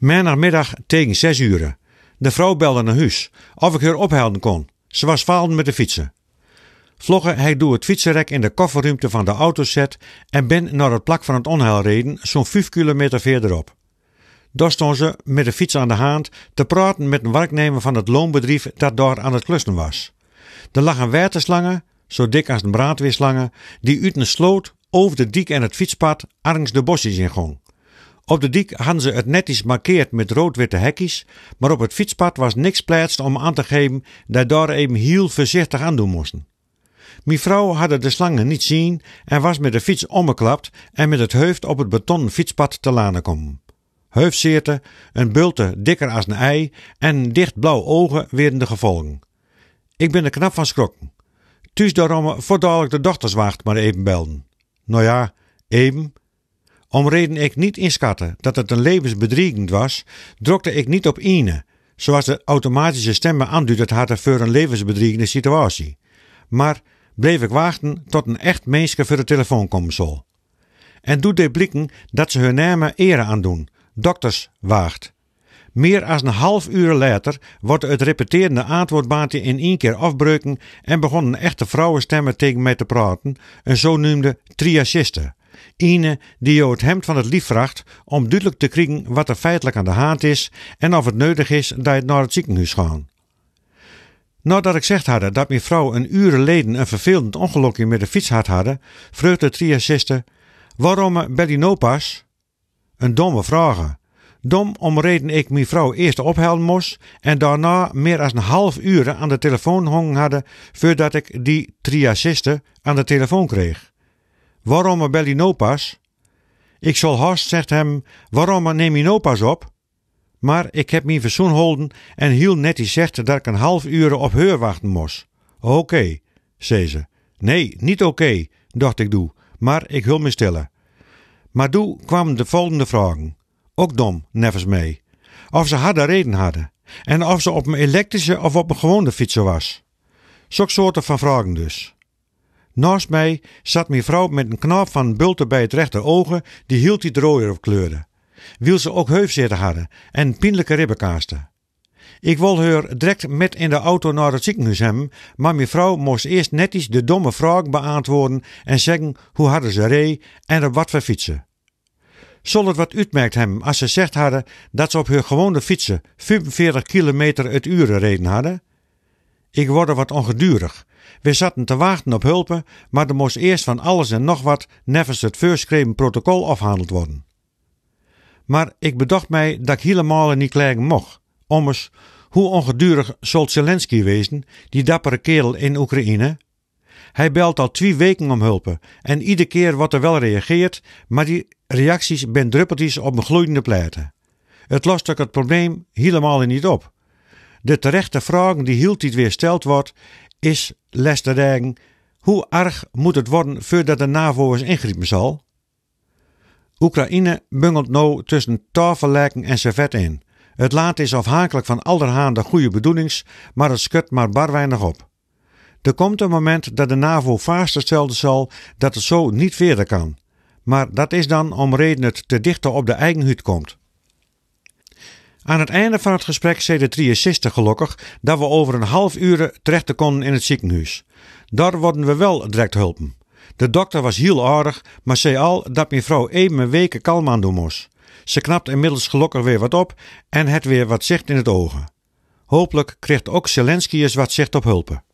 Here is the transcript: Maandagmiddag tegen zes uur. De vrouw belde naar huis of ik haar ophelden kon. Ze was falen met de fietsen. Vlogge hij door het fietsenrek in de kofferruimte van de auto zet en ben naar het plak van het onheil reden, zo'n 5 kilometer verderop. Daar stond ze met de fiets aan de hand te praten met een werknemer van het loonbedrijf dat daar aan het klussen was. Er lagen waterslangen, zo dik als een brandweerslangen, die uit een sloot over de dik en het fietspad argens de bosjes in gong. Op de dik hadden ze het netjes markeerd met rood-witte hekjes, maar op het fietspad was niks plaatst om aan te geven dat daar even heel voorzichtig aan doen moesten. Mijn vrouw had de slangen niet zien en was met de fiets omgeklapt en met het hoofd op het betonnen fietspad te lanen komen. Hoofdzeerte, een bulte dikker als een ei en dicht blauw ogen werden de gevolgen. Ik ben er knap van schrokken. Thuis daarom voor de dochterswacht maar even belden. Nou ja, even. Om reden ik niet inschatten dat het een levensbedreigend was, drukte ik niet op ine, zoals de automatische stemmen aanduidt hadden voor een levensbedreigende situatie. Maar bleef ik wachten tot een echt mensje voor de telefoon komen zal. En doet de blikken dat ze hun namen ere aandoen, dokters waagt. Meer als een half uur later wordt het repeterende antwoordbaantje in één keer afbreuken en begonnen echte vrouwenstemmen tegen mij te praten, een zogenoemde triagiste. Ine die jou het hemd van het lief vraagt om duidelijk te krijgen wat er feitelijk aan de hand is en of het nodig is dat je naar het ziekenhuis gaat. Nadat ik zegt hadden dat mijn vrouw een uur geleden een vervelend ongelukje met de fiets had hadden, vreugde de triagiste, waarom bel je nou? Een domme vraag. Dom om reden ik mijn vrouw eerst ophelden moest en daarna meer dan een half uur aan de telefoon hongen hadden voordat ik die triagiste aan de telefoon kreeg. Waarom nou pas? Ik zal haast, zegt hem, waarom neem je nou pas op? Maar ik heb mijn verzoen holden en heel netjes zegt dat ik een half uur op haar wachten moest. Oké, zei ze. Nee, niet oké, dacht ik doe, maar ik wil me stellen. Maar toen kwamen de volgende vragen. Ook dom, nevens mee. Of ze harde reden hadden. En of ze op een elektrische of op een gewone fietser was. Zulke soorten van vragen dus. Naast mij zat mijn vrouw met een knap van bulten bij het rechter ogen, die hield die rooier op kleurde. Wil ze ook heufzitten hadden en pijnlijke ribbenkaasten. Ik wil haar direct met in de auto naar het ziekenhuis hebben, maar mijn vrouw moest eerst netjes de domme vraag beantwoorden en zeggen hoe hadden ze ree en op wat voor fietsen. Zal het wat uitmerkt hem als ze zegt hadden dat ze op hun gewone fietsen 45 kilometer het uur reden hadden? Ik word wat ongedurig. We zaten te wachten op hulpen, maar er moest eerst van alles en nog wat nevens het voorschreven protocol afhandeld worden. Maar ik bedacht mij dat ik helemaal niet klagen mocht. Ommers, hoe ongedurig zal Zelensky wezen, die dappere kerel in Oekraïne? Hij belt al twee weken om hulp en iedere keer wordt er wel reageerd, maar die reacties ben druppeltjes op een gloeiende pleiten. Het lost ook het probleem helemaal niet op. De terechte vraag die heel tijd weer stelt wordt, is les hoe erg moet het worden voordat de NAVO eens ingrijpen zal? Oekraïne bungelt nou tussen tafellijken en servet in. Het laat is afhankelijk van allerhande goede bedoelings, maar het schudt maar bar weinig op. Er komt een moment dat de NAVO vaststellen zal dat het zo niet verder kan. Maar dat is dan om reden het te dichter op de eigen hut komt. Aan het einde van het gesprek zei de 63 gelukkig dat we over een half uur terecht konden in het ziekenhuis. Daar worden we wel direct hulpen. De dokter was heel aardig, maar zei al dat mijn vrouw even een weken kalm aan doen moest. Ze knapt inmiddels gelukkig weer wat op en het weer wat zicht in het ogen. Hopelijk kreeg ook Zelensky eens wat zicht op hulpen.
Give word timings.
Maandagmiddag 0.00 0.72
tegen 0.86 1.16
zes 1.16 1.38
uur. 1.38 1.76
De 2.18 2.30
vrouw 2.30 2.54
belde 2.54 2.82
naar 2.82 2.96
huis 2.96 3.30
of 3.54 3.74
ik 3.74 3.80
haar 3.80 3.94
ophelden 3.94 4.40
kon. 4.40 4.68
Ze 4.88 5.06
was 5.06 5.22
falen 5.22 5.54
met 5.54 5.64
de 5.64 5.72
fietsen. 5.72 6.12
Vlogge 6.98 7.30
hij 7.30 7.56
door 7.56 7.72
het 7.72 7.84
fietsenrek 7.84 8.30
in 8.30 8.40
de 8.40 8.50
kofferruimte 8.50 9.10
van 9.10 9.24
de 9.24 9.30
auto 9.30 9.62
zet 9.62 9.96
en 10.30 10.46
ben 10.46 10.76
naar 10.76 10.92
het 10.92 11.04
plak 11.04 11.24
van 11.24 11.34
het 11.34 11.46
onheil 11.46 11.80
reden, 11.80 12.18
zo'n 12.22 12.46
5 12.46 12.68
kilometer 12.68 13.20
verderop. 13.20 13.74
Daar 14.52 14.70
stond 14.70 14.96
ze 14.96 15.18
met 15.24 15.44
de 15.44 15.52
fiets 15.52 15.76
aan 15.76 15.88
de 15.88 15.94
hand 15.94 16.30
te 16.54 16.64
praten 16.64 17.08
met 17.08 17.24
een 17.24 17.32
werknemer 17.32 17.80
van 17.80 17.94
het 17.94 18.08
loonbedrijf 18.08 18.70
dat 18.76 18.96
daar 18.96 19.20
aan 19.20 19.32
het 19.32 19.44
klussen 19.44 19.74
was. 19.74 20.12
Er 20.72 20.82
lagen 20.82 21.10
waterslangen, 21.10 21.84
zo 22.06 22.28
dik 22.28 22.50
als 22.50 22.62
een 22.62 22.70
brandweerslangen, 22.70 23.52
die 23.80 24.02
uit 24.02 24.16
een 24.16 24.26
sloot 24.26 24.74
over 24.90 25.16
de 25.16 25.30
dik 25.30 25.50
en 25.50 25.62
het 25.62 25.74
fietspad 25.74 26.24
argens 26.40 26.72
de 26.72 26.82
bosjes 26.82 27.16
in 27.16 27.28
gong. 27.28 27.59
Op 28.24 28.40
de 28.40 28.48
dik 28.48 28.70
hadden 28.70 29.02
ze 29.02 29.10
het 29.10 29.26
netjes 29.26 29.62
markeerd 29.62 30.12
met 30.12 30.30
rood-witte 30.30 30.76
hekjes, 30.76 31.26
maar 31.58 31.70
op 31.70 31.80
het 31.80 31.92
fietspad 31.92 32.36
was 32.36 32.54
niks 32.54 32.80
plaatst 32.80 33.20
om 33.20 33.38
aan 33.38 33.54
te 33.54 33.64
geven 33.64 34.04
dat 34.26 34.48
daar 34.48 34.68
even 34.68 34.94
heel 34.94 35.28
voorzichtig 35.28 35.80
aan 35.80 35.96
doen 35.96 36.10
moesten. 36.10 36.46
Mijn 37.24 37.38
vrouw 37.38 37.72
had 37.72 38.02
de 38.02 38.10
slangen 38.10 38.46
niet 38.46 38.62
zien 38.62 39.02
en 39.24 39.40
was 39.40 39.58
met 39.58 39.72
de 39.72 39.80
fiets 39.80 40.06
omgeklapt 40.06 40.70
en 40.92 41.08
met 41.08 41.18
het 41.18 41.32
hoofd 41.32 41.64
op 41.64 41.78
het 41.78 41.88
betonnen 41.88 42.30
fietspad 42.30 42.82
te 42.82 42.90
lanen 42.90 43.22
komen. 43.22 43.60
Hoofdzeerte, 44.08 44.82
een 45.12 45.32
bulte 45.32 45.74
dikker 45.78 46.10
als 46.10 46.26
een 46.26 46.34
ei 46.34 46.72
en 46.98 47.32
dicht 47.32 47.60
blauw 47.60 47.84
ogen 47.84 48.26
werden 48.30 48.58
de 48.58 48.66
gevolgen. 48.66 49.18
Ik 49.96 50.12
ben 50.12 50.24
er 50.24 50.30
knap 50.30 50.54
van 50.54 50.66
schrokken. 50.66 51.12
Thuis 51.72 51.92
daarom 51.92 52.42
voor 52.42 52.58
de 52.88 53.00
dochterswacht 53.00 53.64
maar 53.64 53.76
even 53.76 54.04
belden. 54.04 54.46
Nou 54.84 55.02
ja, 55.02 55.34
even. 55.68 56.12
Om 56.92 57.08
reden 57.08 57.36
ik 57.36 57.56
niet 57.56 57.76
inschatten 57.76 58.34
dat 58.40 58.56
het 58.56 58.70
een 58.70 58.80
levensbedreigend 58.80 59.70
was, 59.70 60.04
drukte 60.38 60.72
ik 60.72 60.88
niet 60.88 61.06
op 61.06 61.18
ine, 61.18 61.64
zoals 61.96 62.24
de 62.24 62.42
automatische 62.44 63.12
stemmen 63.12 63.48
aanduidt 63.48 63.90
hadden 63.90 64.18
voor 64.18 64.40
een 64.40 64.50
levensbedreigende 64.50 65.26
situatie. 65.26 65.98
Maar 66.48 66.80
bleef 67.14 67.42
ik 67.42 67.50
wachten 67.50 68.04
tot 68.06 68.26
een 68.26 68.38
echt 68.38 68.66
mensje 68.66 69.04
voor 69.04 69.16
de 69.16 69.24
telefoon 69.24 69.68
komen 69.68 69.92
zal. 69.92 70.26
En 71.00 71.20
doet 71.20 71.36
de 71.36 71.50
blikken 71.50 71.88
dat 72.10 72.30
ze 72.30 72.38
hun 72.38 72.54
namen 72.54 72.92
ere 72.94 73.22
aandoen, 73.22 73.68
dokters 73.94 74.50
waagt. 74.60 75.12
Meer 75.72 76.04
als 76.04 76.22
een 76.22 76.28
half 76.28 76.68
uur 76.68 76.94
later 76.94 77.38
wordt 77.60 77.86
het 77.86 78.02
repeterende 78.02 78.62
antwoordbaantje 78.62 79.42
in 79.42 79.58
één 79.58 79.78
keer 79.78 79.94
afbreuken 79.94 80.58
en 80.82 81.00
begonnen 81.00 81.40
echte 81.40 81.66
vrouwenstemmen 81.66 82.36
tegen 82.36 82.62
mij 82.62 82.74
te 82.74 82.84
praten, 82.84 83.36
een 83.62 83.76
zogenoemde 83.76 84.38
triagiste. 84.54 85.34
Ine 85.76 86.18
die 86.38 86.54
jou 86.54 86.70
het 86.70 86.80
hemd 86.80 87.04
van 87.04 87.16
het 87.16 87.26
lief 87.26 87.44
vraagt 87.44 87.82
om 88.04 88.28
duidelijk 88.28 88.58
te 88.58 88.68
krijgen 88.68 89.04
wat 89.08 89.28
er 89.28 89.34
feitelijk 89.34 89.76
aan 89.76 89.84
de 89.84 89.90
hand 89.90 90.22
is 90.22 90.52
en 90.78 90.96
of 90.96 91.04
het 91.04 91.14
nodig 91.14 91.50
is 91.50 91.72
dat 91.76 91.94
je 91.94 92.02
naar 92.02 92.22
het 92.22 92.32
ziekenhuis 92.32 92.72
gaat. 92.72 93.00
Nadat 94.42 94.74
ik 94.74 94.84
zegt 94.84 95.06
hadden 95.06 95.32
dat 95.32 95.48
mijn 95.48 95.60
vrouw 95.60 95.94
een 95.94 96.16
uur 96.16 96.30
geleden 96.30 96.74
een 96.74 96.86
vervelend 96.86 97.36
ongelukje 97.36 97.86
met 97.86 98.00
de 98.00 98.06
fiets 98.06 98.28
had 98.28 98.46
hadden, 98.46 98.80
vreugde 99.10 99.46
de 99.46 99.56
triagiste, 99.56 100.24
waarom 100.76 101.34
bel 101.34 101.48
je 101.48 101.58
nou? 101.58 101.76
Een 102.96 103.14
domme 103.14 103.44
vraag. 103.44 103.98
Dom 104.42 104.74
om 104.78 105.00
reden 105.00 105.30
ik 105.30 105.50
mijn 105.50 105.66
vrouw 105.66 105.94
eerst 105.94 106.18
ophelden 106.18 106.64
moest 106.64 106.98
en 107.20 107.38
daarna 107.38 107.90
meer 107.92 108.16
dan 108.16 108.30
een 108.34 108.42
half 108.42 108.78
uur 108.78 109.14
aan 109.14 109.28
de 109.28 109.38
telefoon 109.38 109.86
hongen 109.86 110.16
hadden 110.16 110.44
voordat 110.72 111.14
ik 111.14 111.44
die 111.44 111.76
triagiste 111.80 112.62
aan 112.82 112.96
de 112.96 113.04
telefoon 113.04 113.46
kreeg. 113.46 113.89
Waarom 114.62 115.10
nou 115.10 115.52
pas? 115.52 116.00
Ik 116.78 116.96
zal 116.96 117.18
haast, 117.18 117.48
zegt 117.48 117.70
hem, 117.70 118.04
waarom 118.30 118.76
neem 118.76 118.96
je 118.96 119.02
nou 119.02 119.20
pas 119.20 119.42
op? 119.42 119.70
Maar 120.38 120.68
ik 120.70 120.90
heb 120.90 121.04
mijn 121.04 121.20
verzoen 121.20 121.50
holden 121.50 121.90
en 122.14 122.30
heel 122.30 122.56
netjes 122.56 122.92
zegt 122.92 123.26
dat 123.26 123.36
ik 123.36 123.46
een 123.46 123.54
half 123.54 123.84
uur 123.84 124.14
op 124.14 124.32
haar 124.32 124.58
wachten 124.58 124.88
moest. 124.88 125.28
Oké, 125.60 126.18
zei 126.58 126.86
ze. 126.86 127.06
Nee, 127.38 127.74
niet 127.78 128.02
oké, 128.02 128.46
dacht 128.68 129.00
ik 129.00 129.10
doe, 129.10 129.32
maar 129.58 129.90
ik 129.90 130.04
wil 130.04 130.18
me 130.18 130.30
stellen. 130.30 130.70
Maar 131.50 131.70
toen 131.70 132.00
kwamen 132.06 132.36
de 132.36 132.44
volgende 132.44 132.86
vragen. 132.86 133.36
Ook 133.74 133.96
dom, 133.96 134.26
nevens 134.32 134.64
mee. 134.64 135.02
Of 135.50 135.68
ze 135.68 135.76
harde 135.76 136.04
reden 136.04 136.32
hadden. 136.32 136.72
En 137.02 137.24
of 137.24 137.42
ze 137.42 137.50
op 137.50 137.66
een 137.66 137.74
elektrische 137.74 138.40
of 138.40 138.56
op 138.56 138.70
een 138.70 138.76
gewone 138.76 139.12
fietser 139.12 139.44
was. 139.44 139.82
Zulke 140.48 140.72
soorten 140.72 141.02
van 141.02 141.18
vragen 141.18 141.54
dus. 141.54 141.94
Naast 142.72 143.08
mij 143.08 143.42
zat 143.62 143.88
mijn 143.88 144.02
vrouw 144.02 144.26
met 144.26 144.50
een 144.50 144.58
knap 144.58 144.88
van 144.88 145.16
bulten 145.16 145.48
bij 145.48 145.60
het 145.60 145.72
rechter 145.72 146.04
ogen, 146.04 146.42
die 146.66 146.78
hield 146.78 147.02
die 147.02 147.20
rooier 147.20 147.50
op 147.50 147.60
kleurde. 147.60 148.04
Wil 148.58 148.78
ze 148.78 148.92
ook 148.92 149.08
heufzitten 149.08 149.58
hadden 149.58 149.88
en 150.10 150.38
pijnlijke 150.38 150.74
ribbenkaasten. 150.74 151.50
Ik 152.20 152.38
wil 152.38 152.62
haar 152.62 152.98
direct 152.98 153.28
met 153.28 153.54
in 153.54 153.70
de 153.70 153.76
auto 153.76 154.12
naar 154.12 154.32
het 154.32 154.44
ziekenhuis 154.44 154.78
hebben, 154.78 155.10
maar 155.36 155.54
mijn 155.54 155.68
vrouw 155.68 155.96
moest 155.96 156.24
eerst 156.24 156.52
netjes 156.52 156.88
de 156.88 157.04
domme 157.04 157.32
vraag 157.32 157.62
beantwoorden 157.62 158.42
en 158.64 158.80
zeggen 158.80 159.14
hoe 159.32 159.48
hadden 159.48 159.72
ze 159.72 159.86
ree 159.86 160.22
en 160.44 160.64
op 160.64 160.74
wat 160.74 160.90
voor 160.90 161.00
fietsen. 161.00 161.46
Zal 162.42 162.66
het 162.66 162.76
wat 162.76 162.94
uitmerkt 162.94 163.34
hem 163.34 163.62
als 163.62 163.78
ze 163.78 163.86
zegt 163.86 164.14
hadden 164.14 164.44
dat 164.72 164.90
ze 164.90 164.98
op 164.98 165.06
hun 165.06 165.24
gewone 165.24 165.60
fietsen 165.60 166.00
45 166.16 166.82
kilometer 166.82 167.50
het 167.50 167.66
uur 167.66 167.98
reden 167.98 168.26
hadden? 168.26 168.62
Ik 169.50 169.68
word 169.68 169.94
wat 169.94 170.10
ongedurig. 170.10 170.86
We 171.22 171.32
zaten 171.32 171.64
te 171.64 171.76
wachten 171.76 172.12
op 172.12 172.22
hulpen, 172.22 172.64
maar 172.90 173.06
er 173.08 173.14
moest 173.14 173.36
eerst 173.36 173.64
van 173.64 173.80
alles 173.80 174.10
en 174.10 174.24
nog 174.24 174.42
wat 174.42 174.66
nevens 174.84 175.20
het 175.20 175.36
voorschreven 175.36 175.94
protocol 175.94 176.48
afhandeld 176.48 176.90
worden. 176.90 177.24
Maar 178.44 178.72
ik 178.78 178.96
bedacht 178.96 179.28
mij 179.28 179.58
dat 179.60 179.76
ik 179.76 179.82
helemaal 179.82 180.32
niet 180.32 180.50
klagen 180.50 180.84
mocht. 180.84 181.20
Ommers, 181.46 181.90
hoe 182.28 182.48
ongedurig 182.48 183.16
zal 183.20 183.48
Zelensky 183.48 184.02
wezen, 184.02 184.44
die 184.68 184.82
dappere 184.82 185.18
kerel 185.18 185.54
in 185.54 185.76
Oekraïne? 185.76 186.38
Hij 187.12 187.32
belt 187.32 187.58
al 187.58 187.70
twee 187.70 187.94
weken 187.96 188.30
om 188.30 188.42
hulp 188.42 188.78
en 189.02 189.22
iedere 189.22 189.48
keer 189.48 189.74
wordt 189.74 189.94
er 189.94 190.00
wel 190.00 190.18
reageerd, 190.18 190.82
maar 191.08 191.24
die 191.24 191.48
reacties 191.66 192.30
ben 192.30 192.50
druppeltjes 192.50 192.98
op 192.98 193.16
een 193.16 193.22
gloeiende 193.22 193.62
pleiten. 193.62 194.14
Het 194.66 194.84
lost 194.84 195.10
ook 195.10 195.18
het 195.18 195.30
probleem 195.30 195.86
helemaal 195.92 196.40
niet 196.40 196.66
op. 196.66 196.92
De 197.62 197.78
terechte 197.78 198.20
vraag 198.20 198.56
die 198.56 198.76
heel 198.76 198.96
tijd 198.96 199.14
weer 199.14 199.30
stelt 199.30 199.64
wordt, 199.64 199.92
is 200.38 200.72
les 200.90 201.22
hoe 202.18 202.46
erg 202.48 202.84
moet 202.92 203.14
het 203.14 203.28
worden 203.28 203.62
voordat 203.62 203.98
de 203.98 204.06
NAVO 204.06 204.52
eens 204.52 204.62
ingrijpen 204.62 205.06
zal? 205.06 205.42
Oekraïne 206.78 207.42
bungelt 207.48 207.88
nou 207.88 208.24
tussen 208.24 208.62
tafellijken 208.72 209.44
en 209.44 209.58
servet 209.58 209.94
in. 209.94 210.22
Het 210.54 210.72
laat 210.72 210.98
is 210.98 211.14
afhankelijk 211.14 211.66
van 211.66 211.82
allerhande 211.82 212.42
goede 212.42 212.70
bedoelings, 212.70 213.24
maar 213.54 213.70
het 213.70 213.80
schudt 213.80 214.10
maar 214.10 214.28
bar 214.28 214.52
weinig 214.52 214.82
op. 214.82 215.08
Er 215.82 215.94
komt 215.94 216.20
een 216.20 216.30
moment 216.30 216.76
dat 216.76 216.88
de 216.88 216.94
NAVO 216.94 217.36
vaststellen 217.36 218.14
zal 218.14 218.50
dat 218.78 218.94
het 218.94 219.02
zo 219.02 219.30
niet 219.30 219.54
verder 219.54 219.86
kan. 219.86 220.16
Maar 220.62 220.94
dat 220.94 221.12
is 221.12 221.26
dan 221.26 221.52
om 221.52 221.74
reden 221.74 222.04
het 222.04 222.28
te 222.28 222.40
dichter 222.40 222.70
op 222.70 222.86
de 222.86 222.92
eigen 222.92 223.22
hut 223.22 223.42
komt. 223.42 223.78
Aan 225.42 225.60
het 225.60 225.70
einde 225.70 225.98
van 225.98 226.12
het 226.12 226.24
gesprek 226.24 226.60
zei 226.60 226.78
de 226.78 226.88
63 226.88 227.52
gelukkig 227.52 227.98
dat 228.20 228.38
we 228.38 228.44
over 228.44 228.74
een 228.74 228.82
half 228.82 229.16
uur 229.16 229.58
terecht 229.62 229.94
konden 229.94 230.22
in 230.22 230.32
het 230.32 230.42
ziekenhuis. 230.42 231.04
Daar 231.46 231.78
worden 231.78 232.06
we 232.06 232.14
wel 232.14 232.50
direct 232.50 232.74
hulpen. 232.74 233.16
De 233.56 233.70
dokter 233.70 234.02
was 234.02 234.16
heel 234.16 234.46
aardig, 234.46 234.84
maar 235.02 235.16
zei 235.16 235.36
al 235.36 235.66
dat 235.72 235.90
mijn 235.90 236.02
vrouw 236.02 236.28
even 236.28 236.58
een 236.58 236.70
weken 236.70 237.00
kalm 237.00 237.28
aan 237.28 237.40
doen 237.40 237.54
moest. 237.54 237.88
Ze 238.24 238.40
knapt 238.40 238.68
inmiddels 238.68 239.08
gelukkig 239.08 239.42
weer 239.42 239.58
wat 239.58 239.74
op 239.74 239.94
en 240.28 240.46
het 240.46 240.64
weer 240.64 240.86
wat 240.86 241.04
zicht 241.04 241.30
in 241.30 241.36
het 241.36 241.48
ogen. 241.48 241.92
Hopelijk 242.46 242.96
kreeg 242.98 243.24
ook 243.24 243.48
Zelensky 243.48 244.02
eens 244.02 244.14
wat 244.14 244.32
zicht 244.32 244.54
op 244.54 244.64
hulpen. 244.64 245.04